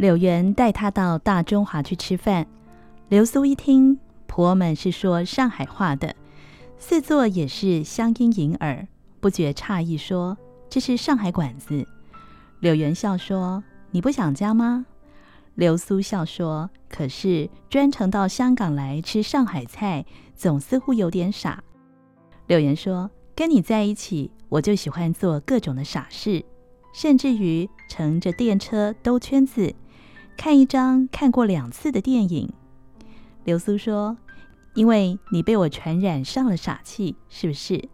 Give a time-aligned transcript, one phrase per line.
[0.00, 2.46] 柳原带她到大中华去吃饭。
[3.10, 6.16] 刘苏一听，婆们是说上海话的，
[6.78, 8.88] 四座也是乡音盈耳，
[9.20, 10.38] 不觉诧异，说
[10.70, 11.86] ：“这是上海馆子。”
[12.60, 13.62] 柳原笑说
[13.92, 14.86] ：“你不想家吗？”
[15.54, 21.62] 流苏笑说：“可是专程到香港来吃上海菜，总似乎有点傻。”
[22.48, 26.42] 柳原说：“跟你在一起，我就喜欢做各种的傻事，
[26.94, 29.74] 甚至于乘着电车兜圈子，
[30.36, 32.52] 看一张看过两次的电影。”
[33.44, 34.16] 流苏说
[34.74, 37.88] ：“因为你被我传染上了傻气，是不是？”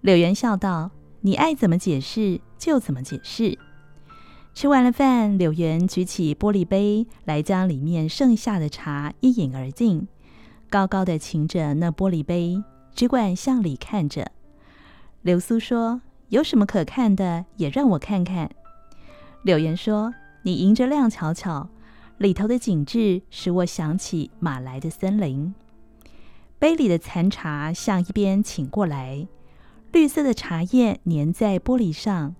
[0.00, 0.90] 柳原笑道
[1.22, 3.58] ：“你爱怎么解释就怎么解释。”
[4.54, 10.08] 吃完了饭，柳原举起玻璃杯来，将里面剩下的茶一饮而尽，
[10.68, 14.32] 高高的擎着那玻璃杯，只管向里看着。
[15.22, 17.44] 流苏说：“有什么可看的？
[17.56, 18.50] 也让我看看。”
[19.42, 20.12] 柳原说
[20.48, 21.68] ：“你迎着亮瞧瞧。”
[22.16, 25.54] 里头的景致使我想起马来的森林。
[26.58, 29.28] 杯里的残茶向一边倾过来，
[29.92, 32.34] 绿色的茶叶粘在玻璃上，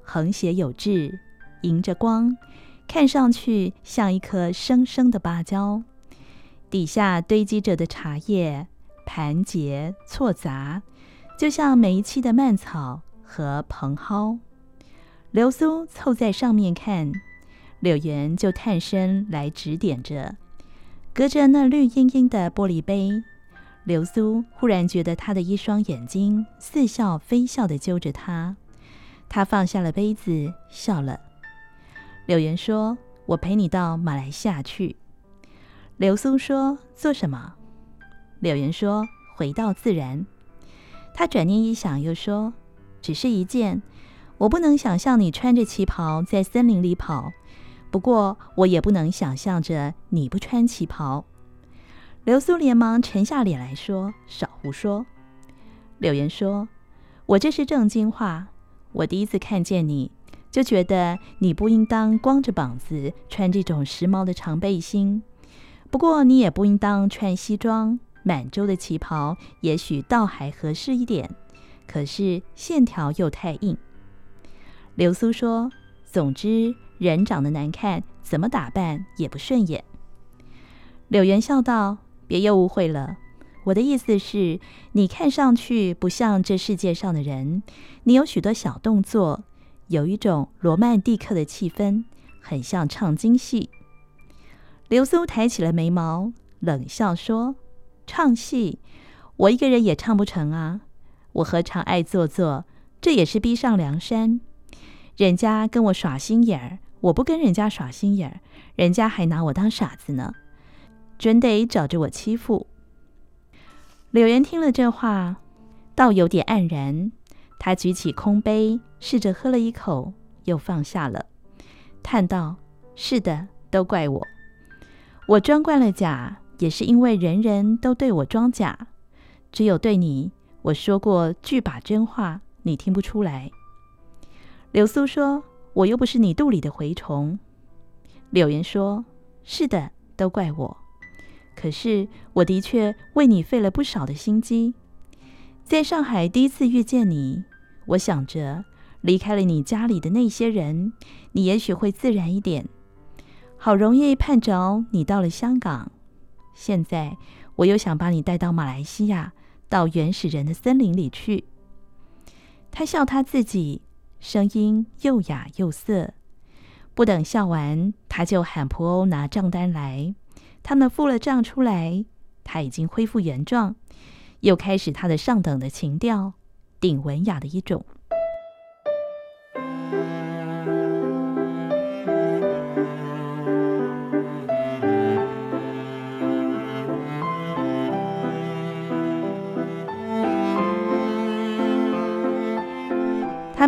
[0.00, 1.20] 横斜有致，
[1.60, 2.34] 迎着光，
[2.88, 5.82] 看上去像一颗生生的芭蕉。
[6.70, 8.66] 底下堆积着的茶叶
[9.04, 10.82] 盘结错杂，
[11.38, 14.40] 就像每一期的蔓草和蓬蒿。
[15.30, 17.12] 流苏凑在上面看。
[17.80, 20.36] 柳岩就探身来指点着，
[21.14, 23.22] 隔着那绿茵茵的玻璃杯，
[23.84, 28.56] 流苏忽然觉得他的一双眼睛似笑非笑地揪着他。
[29.30, 31.18] 他放下了杯子，笑了。
[32.26, 34.96] 柳岩说：“我陪你到马来西亚去。”
[35.96, 37.54] 流苏说：“做什么？”
[38.40, 40.26] 柳岩说：“回到自然。”
[41.14, 42.52] 他转念一想，又说
[43.00, 43.82] ：“只是一件，
[44.36, 47.32] 我不能想象你穿着旗袍在森林里跑。”
[47.90, 51.24] 不过，我也不能想象着你不穿旗袍。
[52.24, 55.06] 流苏连忙沉下脸来说：“少胡说。”
[55.98, 56.68] 柳岩说
[57.26, 58.48] ：“我这是正经话。
[58.92, 60.12] 我第一次看见你，
[60.50, 65.22] 就觉得你不应当光着膀子穿这种时髦的长背心。
[65.90, 71.28] 不过，你也不应当穿西装，满洲的旗袍也许倒还合适一点。
[71.88, 73.76] 可是线条又太硬。”
[74.94, 75.72] 流苏说
[76.06, 79.82] ：“总之。”人长得难看，怎么打扮也不顺眼。
[81.08, 81.96] 柳原笑道
[82.28, 83.16] ：“别又误会了，
[83.64, 84.60] 我的意思是，
[84.92, 87.62] 你看上去不像这世界上的人。
[88.04, 89.44] 你有许多小动作，
[89.88, 92.04] 有一种罗曼蒂克的气氛，
[92.42, 93.70] 很像唱京戏。”
[94.88, 97.56] 流苏抬起了眉毛，冷笑说
[98.06, 98.78] ：“唱戏，
[99.36, 100.82] 我一个人也唱不成啊！
[101.32, 102.66] 我何尝爱做作？
[103.00, 104.42] 这也是逼上梁山。
[105.16, 108.40] 人家跟我耍心眼儿。”我不跟人家耍心眼儿，
[108.76, 110.34] 人家还拿我当傻子呢，
[111.18, 112.66] 准得找着我欺负。
[114.10, 115.36] 柳岩听了这话，
[115.94, 117.12] 倒有点黯然。
[117.58, 120.12] 他举起空杯，试着喝了一口，
[120.44, 121.26] 又放下了，
[122.02, 122.56] 叹道
[122.96, 124.26] ：“是的，都怪我。
[125.28, 128.88] 我装惯了假，也是因为人人都对我装假，
[129.52, 130.32] 只有对你，
[130.62, 133.50] 我说过句把真话，你听不出来。”
[134.72, 135.44] 流苏说。
[135.72, 137.38] 我又不是你肚里的蛔虫。
[138.30, 139.04] 柳岩说
[139.44, 140.76] ：“是的，都怪我。
[141.56, 144.74] 可是我的确为你费了不少的心机。
[145.64, 147.44] 在上海第一次遇见你，
[147.86, 148.64] 我想着
[149.00, 150.92] 离开了你家里的那些人，
[151.32, 152.66] 你也许会自然一点。
[153.56, 155.92] 好容易盼着你到了香港，
[156.54, 157.16] 现在
[157.56, 159.32] 我又想把你带到马来西亚，
[159.68, 161.44] 到原始人的森林里去。”
[162.72, 163.82] 他笑他自己。
[164.20, 166.12] 声音又哑又涩，
[166.94, 170.14] 不等笑完，他就喊仆欧拿账单来。
[170.62, 172.04] 他们付了账出来，
[172.44, 173.74] 他已经恢复原状，
[174.40, 176.34] 又开始他的上等的情调，
[176.78, 177.84] 顶文雅的一种。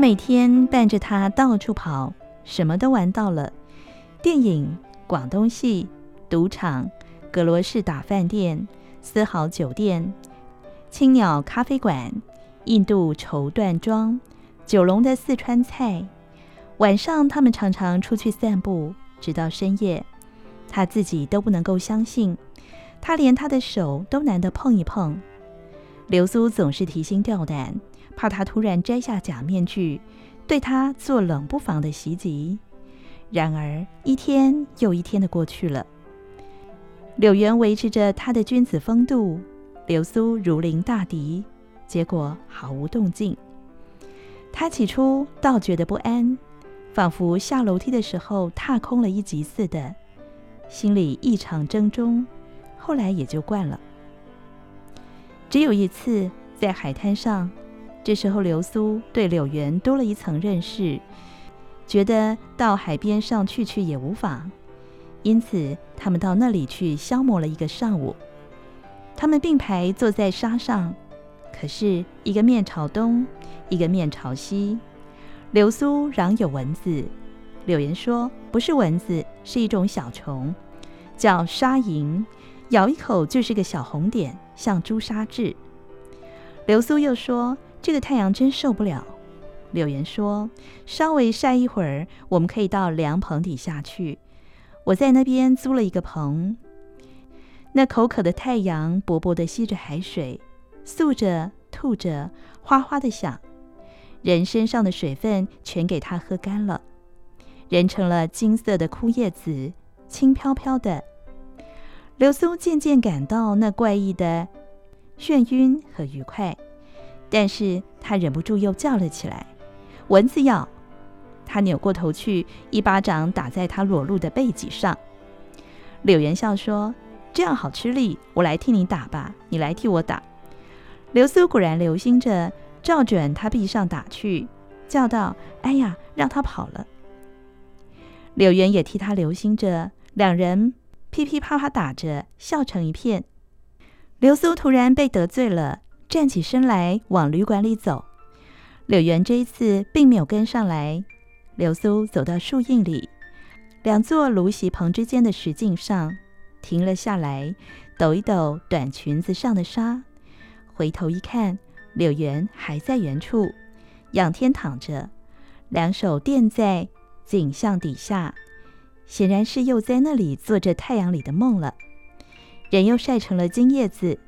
[0.03, 2.13] 每天伴着他到处跑，
[2.43, 3.53] 什么都玩到了：
[4.21, 4.77] 电影、
[5.07, 5.87] 广东戏、
[6.29, 6.91] 赌场、
[7.31, 8.67] 格罗士打饭店、
[9.01, 10.13] 丝豪酒店、
[10.91, 12.13] 青鸟咖啡馆、
[12.65, 14.21] 印度绸缎庄、
[14.67, 16.05] 九龙的四川菜。
[16.79, 20.05] 晚上，他们常常出去散步，直到深夜。
[20.69, 22.37] 他自己都不能够相信，
[23.01, 25.17] 他连他的手都难得碰一碰。
[26.09, 27.73] 流苏总是提心吊胆。
[28.17, 30.01] 怕他突然摘下假面具，
[30.47, 32.59] 对他做冷不防的袭击。
[33.31, 35.87] 然而一天又一天的过去了，
[37.17, 39.41] 柳原维持着他的君子风度，
[39.87, 41.43] 流苏如临大敌，
[41.87, 43.37] 结果毫无动静。
[44.53, 46.37] 他起初倒觉得不安，
[46.93, 49.95] 仿佛下楼梯的时候踏空了一级似的，
[50.69, 52.25] 心里异常怔忡。
[52.77, 53.81] 后来也就惯了。
[55.49, 57.51] 只有一次在海滩上，
[58.05, 60.99] 这时候流苏对柳原多了一层认识，
[61.87, 64.51] 觉得到海边上去去也无妨，
[65.23, 68.17] 因此他们到那里去消磨了一个上午。
[69.15, 70.93] 他们并排坐在沙上，
[71.53, 73.25] 可是一个面朝东，
[73.69, 74.79] 一个面朝西。
[75.53, 77.05] 流苏嚷有蚊子，
[77.67, 80.53] 柳原说不是蚊子，是一种小虫，
[81.17, 82.25] 叫沙蝇。
[82.71, 85.55] 咬一口就是个小红点，像朱砂痣。
[86.67, 89.05] 流苏又说：“这个太阳真受不了。”
[89.73, 90.49] 柳岩说
[90.87, 94.19] ：“稍微晒一会儿，我们可以到凉棚底下去。
[94.85, 96.57] 我在那边租了一个棚。
[97.73, 100.41] 那口渴的太阳薄薄地吸着海水，
[100.85, 102.31] 漱着吐着，
[102.61, 103.41] 哗哗地响。
[104.21, 106.83] 人身上的水分全给它喝干了，
[107.71, 109.73] 人成了金色的枯叶子，
[110.07, 111.03] 轻飘飘的。”
[112.19, 114.47] 流苏渐渐感到那怪异的
[115.19, 116.57] 眩晕和愉快，
[117.33, 119.47] 但是他忍不住又叫了起来
[120.09, 120.69] ：“蚊子咬！”
[121.47, 124.97] 他扭过头去，一巴掌打在他裸露的背脊上。
[126.03, 126.95] 柳原笑说
[127.33, 130.23] ：“这样好吃力，我来替你打吧，你来替我打。”
[131.13, 132.53] 流苏果然留心着，
[132.83, 134.47] 照准他臂上打去，
[134.87, 136.87] 叫道：“哎呀，让他跑了！”
[138.35, 140.75] 柳原也替他留心着，两人。
[141.11, 143.25] 噼噼啪啪打着，笑成一片。
[144.19, 145.81] 流苏突然被得罪了，
[146.13, 148.05] 站起身来往旅馆里走。
[148.85, 151.03] 柳原这一次并没有跟上来。
[151.57, 153.09] 流苏走到树荫里，
[153.83, 156.15] 两座芦席棚之间的石径上，
[156.61, 157.55] 停了下来，
[157.99, 160.03] 抖一抖短裙子上的纱。
[160.75, 161.59] 回头一看，
[161.95, 163.51] 柳原还在原处，
[164.11, 165.09] 仰天躺着，
[165.71, 166.87] 两手垫在
[167.25, 168.35] 颈项底下。
[169.07, 171.75] 显然是又在那里做着太阳里的梦了，
[172.69, 174.19] 人又晒成了金叶子。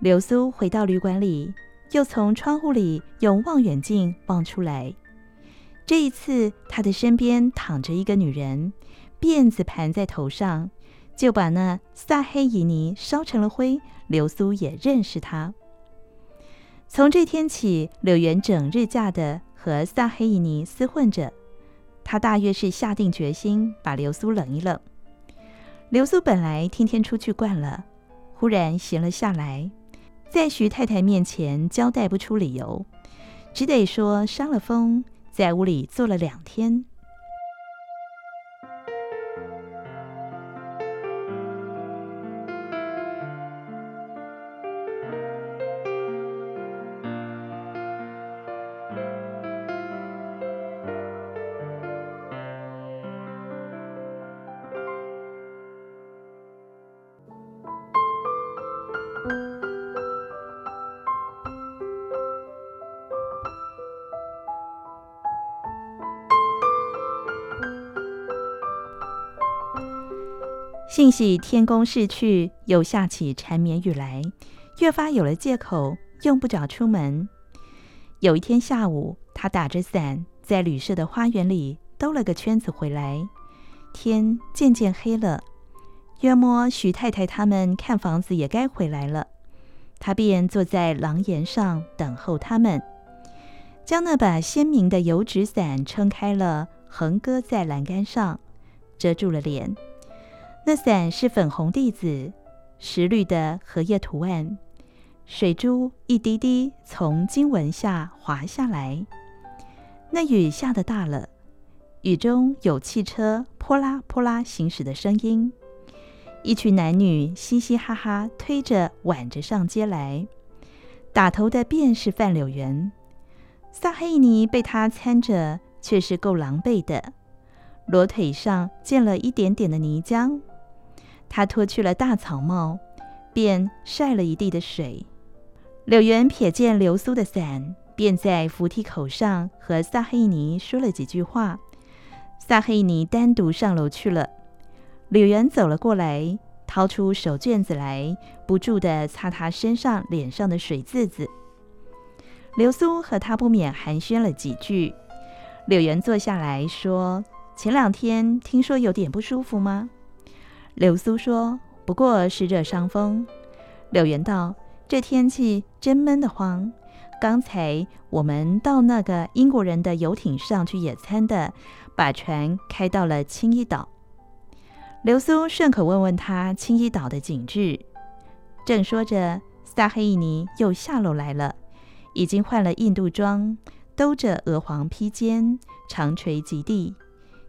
[0.00, 1.52] 流苏回到旅馆里，
[1.90, 4.94] 又从窗户里用望远镜望出来。
[5.84, 8.72] 这一次，他的身边躺着一个女人，
[9.20, 10.70] 辫子盘在头上，
[11.16, 13.80] 就把那萨黑伊尼烧成了灰。
[14.06, 15.52] 流苏也认识她。
[16.86, 21.30] 从这天起，柳原整日架的和萨黑伊尼厮混着。
[22.04, 24.80] 他大约是下定决心把流苏冷一冷。
[25.90, 27.84] 流苏本来天天出去惯了，
[28.34, 29.70] 忽然闲了下来，
[30.30, 32.84] 在徐太太面前交代不出理由，
[33.54, 36.84] 只得说伤了风，在屋里坐了两天。
[70.88, 74.22] 幸喜天公逝去，又下起缠绵雨来，
[74.80, 77.28] 越发有了借口，用不着出门。
[78.20, 83.20] 有一天下午，他打着伞在旅社的花园里兜了个圈子回来，
[83.92, 85.42] 天渐渐黑了，
[86.22, 89.26] 约摸徐太太他们看房子也该回来了，
[89.98, 92.82] 他便坐在廊檐上等候他们，
[93.84, 98.40] 将那把鲜明的油纸伞撑开了，横搁在栏杆上，
[98.96, 99.76] 遮住了脸。
[100.68, 102.30] 那伞是粉红地子、
[102.78, 104.58] 石绿的荷叶图案，
[105.24, 109.06] 水珠一滴滴从经文下滑下来。
[110.10, 111.26] 那雨下得大了，
[112.02, 115.50] 雨中有汽车泼啦泼啦行驶的声音，
[116.42, 120.26] 一群男女嘻嘻哈哈推着挽着上街来。
[121.14, 122.92] 打头的便是范柳园，
[123.72, 127.14] 萨黑尼被他搀着，却是够狼狈的，
[127.86, 130.38] 裸腿上溅了一点点的泥浆。
[131.28, 132.78] 他脱去了大草帽，
[133.32, 135.04] 便晒了一地的水。
[135.84, 141.58] 柳原瞥见流苏的伞，便在扶梯口上和萨黑尼说了几句话。
[142.38, 144.28] 萨黑尼单独上楼去了。
[145.08, 148.16] 柳原走了过来，掏出手绢子来，
[148.46, 151.26] 不住地擦他身上、脸上的水渍子。
[152.56, 154.92] 流苏和他不免寒暄了几句。
[155.66, 157.24] 柳原坐下来说
[157.56, 159.90] ：“前两天听说有点不舒服吗？”
[160.78, 163.26] 流苏说：“不过是热伤风。”
[163.90, 164.54] 柳原道
[164.86, 166.72] ：“这天气真闷得慌。
[167.20, 171.52] 刚才我们到那个英国人的游艇上去野餐的，
[171.96, 173.88] 把船开到了青衣岛。”
[175.02, 177.80] 流苏顺口问问他青衣岛的景致，
[178.64, 181.56] 正说着，萨黑伊尼又下楼来了，
[182.14, 183.58] 已经换了印度装，
[183.96, 185.58] 兜着鹅黄披肩，
[185.88, 186.94] 长垂及地，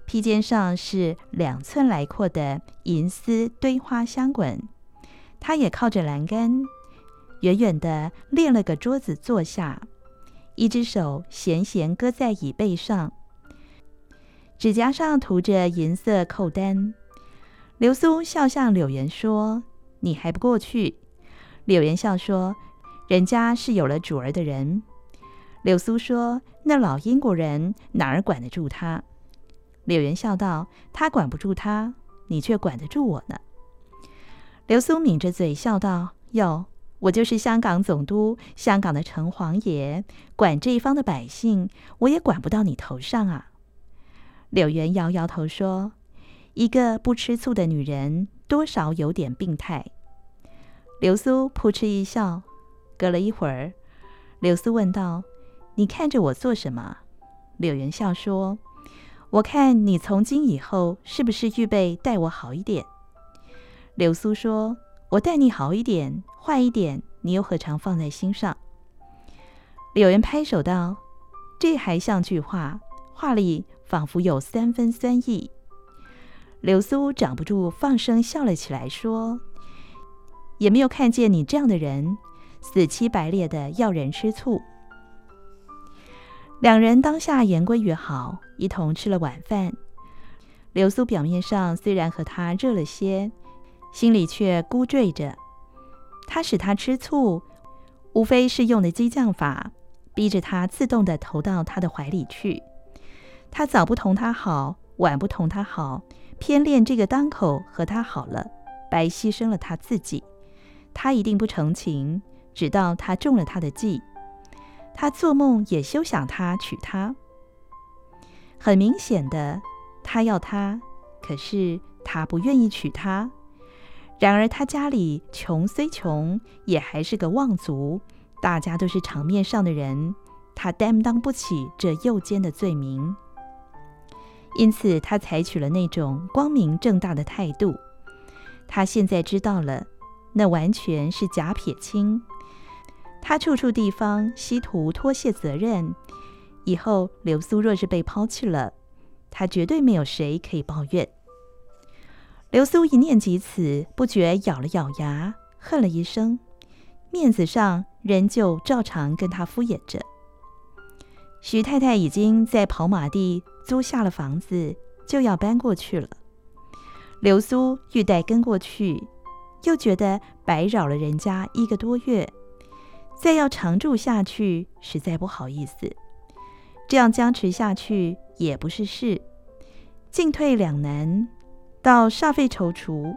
[0.10, 4.60] 披肩上是两寸来阔的银丝堆花香滚。
[5.40, 6.64] 他也靠着栏杆，
[7.42, 9.80] 远远地列了个桌子坐下，
[10.56, 13.14] 一只手闲闲搁在椅背上，
[14.58, 16.96] 指甲上涂着银色扣单。
[17.78, 19.62] 流苏笑向柳岩说
[20.02, 20.96] ：“你还不过去？”
[21.66, 22.56] 柳岩笑说
[23.08, 24.82] ：“人家是有了主儿的人。”
[25.62, 29.04] 流苏说：“那老英国人哪儿管得住他？”
[29.86, 31.94] 柳原笑道：“他管不住他，
[32.28, 33.38] 你却管得住我呢。”
[34.68, 36.66] 流苏抿着嘴笑道：“哟，
[37.00, 40.04] 我就是香港总督，香港的城隍爷，
[40.36, 41.70] 管这一方的百姓，
[42.00, 43.52] 我也管不到你头上啊。”
[44.52, 45.92] 柳原摇摇头说。
[46.56, 49.86] 一个不吃醋的女人，多少有点病态。
[51.00, 52.42] 流苏扑哧一笑。
[52.98, 53.72] 隔了一会儿，
[54.42, 55.24] 流苏问道
[55.76, 56.98] ：“你看着我做什么？”
[57.58, 58.58] 柳原笑说
[59.32, 62.86] ：“我看你从今以后是不是预备待我好一点？”
[63.96, 64.78] 流苏说
[65.12, 68.56] ：“我待你好一点，坏一点，你又何尝放在心上？”
[69.94, 70.96] 柳原拍手道
[71.60, 72.80] ：“这还像句话，
[73.14, 75.52] 话里仿佛有三分酸意。”
[76.62, 79.40] 流苏掌不住，放声笑了起来，说
[80.60, 82.18] ：“也没有看见你这样的人，
[82.62, 84.62] 死乞白赖的要人吃醋。”
[86.60, 89.72] 两人当下言归于好，一同吃了晚饭。
[90.74, 93.32] 流苏表面上虽然和他热了些，
[93.94, 95.36] 心里却孤坠着。
[96.28, 97.42] 他使他吃醋，
[98.14, 99.72] 无非是用的激将法，
[100.14, 102.62] 逼着他自动的投到他的怀里去。
[103.50, 106.02] 他早不同他好，晚不同他好。
[106.40, 108.46] 偏恋这个当口和他好了，
[108.92, 110.24] 白牺牲了他自己。
[110.94, 112.22] 他一定不成情，
[112.54, 114.02] 直到他中了他的计。
[115.02, 117.16] 他做梦也休想他娶她。
[118.60, 119.62] 很明显的，
[120.04, 120.82] 他要她，
[121.22, 123.32] 可是他不愿意娶她。
[124.20, 128.02] 然而他家里穷虽穷，也还是个望族，
[128.42, 130.14] 大家都是场面上的人，
[130.54, 133.16] 他担当不起这诱奸的罪名。
[134.56, 137.74] 因此，他采取了那种光明正大的态度。
[138.68, 139.86] 他现在知道了，
[140.34, 142.22] 那完全是假撇清。
[143.22, 145.94] 他处处地方希图脱卸责任。
[146.66, 148.74] 以后，流苏若是被抛弃了，
[149.32, 151.08] 他绝对没有谁可以抱怨。
[152.52, 156.40] 流苏一念及此，不觉咬了咬牙，恨了一声，
[157.12, 160.00] 面子上仍旧照常跟他敷衍着。
[161.42, 164.76] 徐太太已经在跑马地租下了房子，
[165.08, 166.08] 就要搬过去了。
[167.22, 169.08] 流苏欲待跟过去，
[169.64, 172.28] 又觉得白扰了人家一个多月，
[173.22, 175.94] 再要常住下去，实在不好意思。
[176.88, 179.22] 这样僵持下去也不是事，
[180.10, 181.28] 进退两难，
[181.82, 183.16] 到煞费踌躇。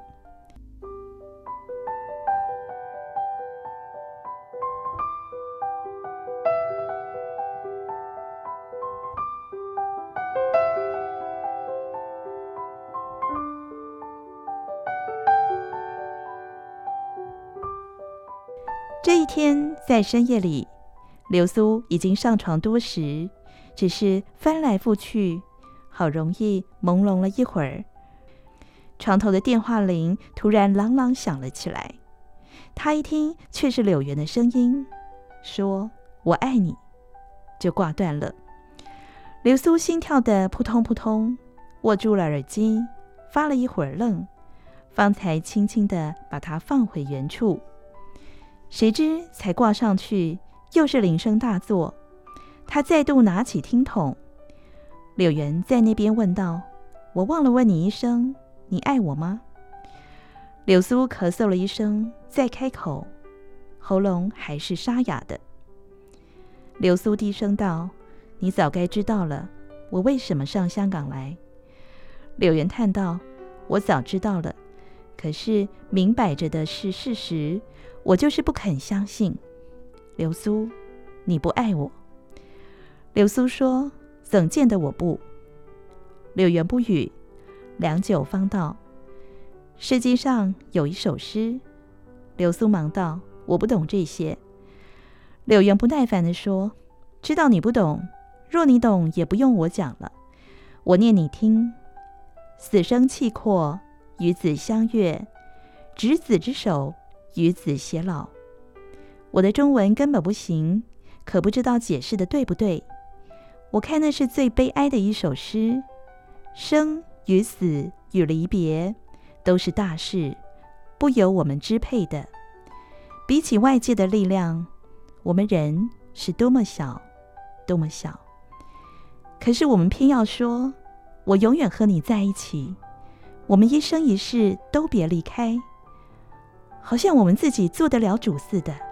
[19.04, 20.66] 这一天在深夜里，
[21.28, 23.28] 流苏已经上床多时，
[23.74, 25.42] 只是翻来覆去，
[25.90, 27.84] 好容易朦胧了一会儿。
[28.98, 31.94] 床头的电话铃突然朗朗响了起来，
[32.74, 34.86] 他一听却是柳原的声音，
[35.42, 35.90] 说
[36.22, 36.74] ：“我爱你。”
[37.58, 38.32] 就挂断了。
[39.42, 41.36] 流苏心跳的扑通扑通，
[41.82, 42.80] 握住了耳机，
[43.32, 44.24] 发了一会儿愣，
[44.90, 47.60] 方才轻轻地把它放回原处。
[48.72, 50.38] 谁知才挂上去，
[50.72, 51.92] 又是铃声大作。
[52.66, 54.16] 他再度拿起听筒，
[55.14, 56.58] 柳原在那边问道
[57.12, 58.34] ：“我忘了问你一声，
[58.68, 59.42] 你爱我吗？”
[60.64, 63.06] 柳苏咳嗽了一声，再开口，
[63.78, 65.38] 喉咙还是沙哑的。
[66.78, 67.90] 柳苏低声道
[68.40, 69.46] ：“你早该知道了，
[69.90, 71.36] 我为什么上香港来。”
[72.36, 73.20] 柳原叹道
[73.68, 74.54] ：“我早知道了，
[75.22, 77.60] 可是明摆着的是事实。”
[78.04, 79.32] 我就是不肯相信，
[80.16, 80.68] 流苏，
[81.24, 81.88] 你不爱我。
[83.12, 83.92] 流苏说
[84.24, 85.20] ：“怎见得我不？”
[86.34, 87.12] 柳原不语，
[87.76, 88.76] 良久方道
[89.78, 91.60] ：“诗经上有一首诗。”
[92.36, 94.36] 流苏忙道：“我不懂这些。”
[95.46, 96.72] 柳原不耐烦地说
[97.22, 98.02] ：“知道你不懂，
[98.50, 100.10] 若你懂，也不用我讲了。
[100.82, 101.72] 我念你听：
[102.58, 103.78] 死生契阔，
[104.22, 105.26] 与子相悦，
[105.96, 106.94] 执子之手，
[107.34, 108.28] 与子偕老。
[109.32, 110.84] 我的中文根本不行，
[111.24, 112.84] 可不知道解释的对不对。
[113.72, 115.82] 我看那是最悲哀的一首诗，
[116.54, 118.94] 生与死与离别，
[119.42, 120.36] 都是大事，
[120.98, 122.24] 不由我们支配的。
[123.26, 124.64] 比起外界的力量。”
[125.24, 127.00] 我们人是多么小，
[127.64, 128.18] 多么小，
[129.40, 130.74] 可是我们偏要说
[131.22, 132.74] ：“我永远和你在一起，
[133.52, 135.56] 我们一生一世都别离开。”
[136.82, 138.91] 好像我们自己做得了主似的。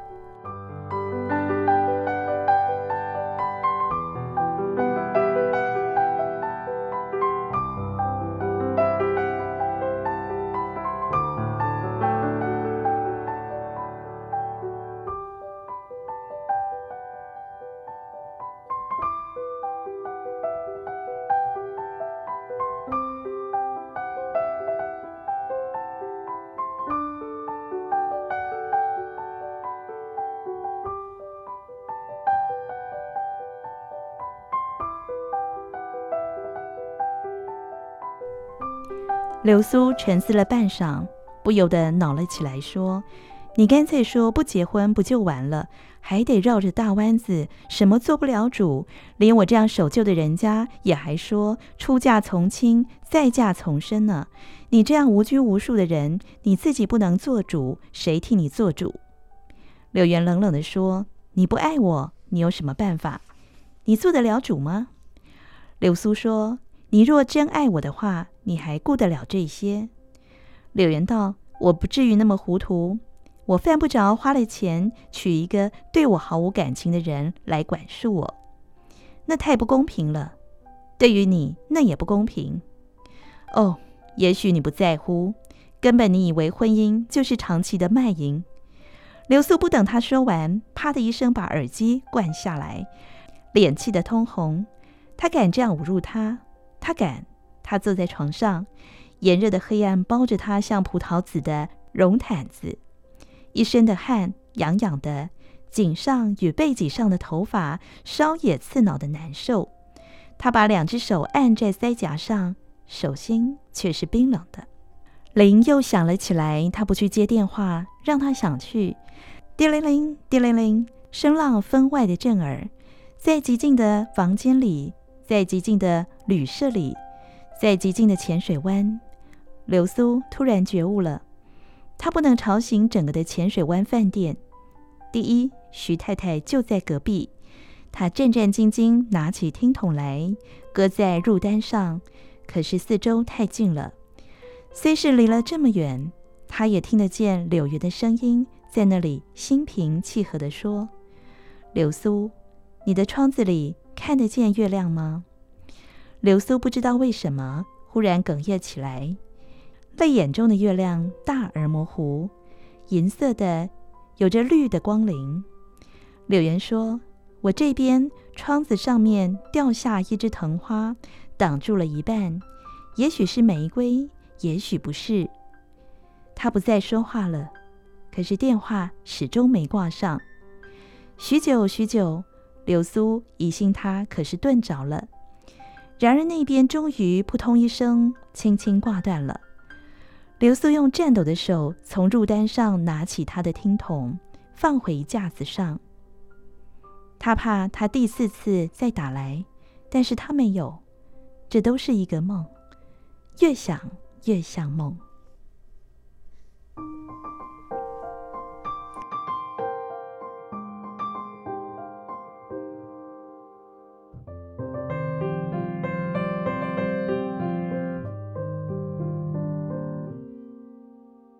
[39.42, 41.06] 流苏沉思了半晌，
[41.42, 43.02] 不由得恼了起来，说
[43.56, 45.66] ：“你干脆说不结婚不就完了，
[45.98, 48.86] 还得绕着大弯子，什么做不了主？
[49.16, 54.26] 连我这样守旧的人家也还说出嫁从亲，再嫁从身呢。
[54.68, 58.96] 你这样无拘无束的人，你自己不能做主，谁替你做主？”
[59.92, 63.22] 柳原冷冷地说：“你不爱我，你有什么办法？
[63.86, 64.88] 你做得了主吗？”
[65.80, 66.58] 流苏说
[66.90, 69.88] ：“你若真爱我的话。”你还顾得了这些？
[70.72, 72.98] 柳原道：“我不至于那么糊涂，
[73.46, 78.34] 我犯不着花了钱娶一个对我毫无感情的人来管束我，
[79.26, 80.32] 那太不公平了。
[80.98, 82.60] 对于你，那也不公平。
[83.54, 83.76] 哦，
[84.16, 85.32] 也许你不在乎，
[85.80, 88.42] 根本你以为婚姻就是长期的卖淫。”
[89.28, 92.84] 流苏不等他说完，啪的一声把耳机灌下来，
[93.54, 94.66] 脸气得通红。
[95.16, 96.40] 他敢这样侮辱他？
[96.80, 97.26] 他敢？
[97.70, 98.66] 他坐在床上，
[99.20, 102.76] 炎热的黑暗包着他像葡萄紫的绒毯子，
[103.52, 105.30] 一身的汗痒痒的，
[105.70, 109.68] 颈上与背脊上的头发烧也刺挠的难受。
[110.36, 112.56] 他把两只手按在腮颊上，
[112.88, 114.66] 手心却是冰冷的。
[115.34, 118.96] 铃又响了起来，他不去接电话，让他想去。
[119.56, 122.68] 叮铃铃，叮铃铃，声浪分外的震耳，
[123.16, 124.92] 在寂静的房间里，
[125.24, 126.96] 在寂静的旅社里。
[127.60, 128.98] 在寂静的浅水湾，
[129.66, 131.20] 流苏突然觉悟了，
[131.98, 134.34] 他不能吵醒整个的浅水湾饭店。
[135.12, 137.28] 第一，徐太太就在隔壁，
[137.92, 140.34] 他战战兢兢拿起听筒来，
[140.72, 142.00] 搁在入单上，
[142.46, 143.92] 可是四周太近了，
[144.72, 146.10] 虽是离了这么远，
[146.48, 150.88] 他也听得见柳云的声音在那里心平气和地说
[151.74, 152.30] ：“流苏，
[152.86, 155.26] 你的窗子里看得见月亮吗？”
[156.20, 159.16] 流苏不知道为什么忽然哽咽起来，
[159.96, 162.28] 泪眼中的月亮大而模糊，
[162.88, 163.68] 银色的，
[164.18, 165.42] 有着绿的光鳞。
[166.26, 167.00] 柳岩说
[167.40, 170.94] ：“我这边窗子上面掉下一枝藤花，
[171.38, 172.38] 挡住了一半，
[172.96, 174.08] 也许是玫瑰，
[174.40, 175.28] 也许不是。”
[176.36, 177.50] 他不再说话了，
[178.14, 180.20] 可是电话始终没挂上。
[181.16, 182.22] 许久许久，
[182.66, 185.08] 流苏疑心他可是钝着了。
[186.00, 189.38] 然而那边终于扑通一声，轻轻挂断了。
[190.38, 194.18] 刘苏用颤抖的手从入单上拿起他的听筒，
[194.54, 195.78] 放回架子上。
[197.18, 199.44] 他怕他第四次再打来，
[199.90, 200.74] 但是他没有。
[201.50, 202.46] 这都是一个梦，
[203.40, 203.78] 越想
[204.24, 204.96] 越像梦。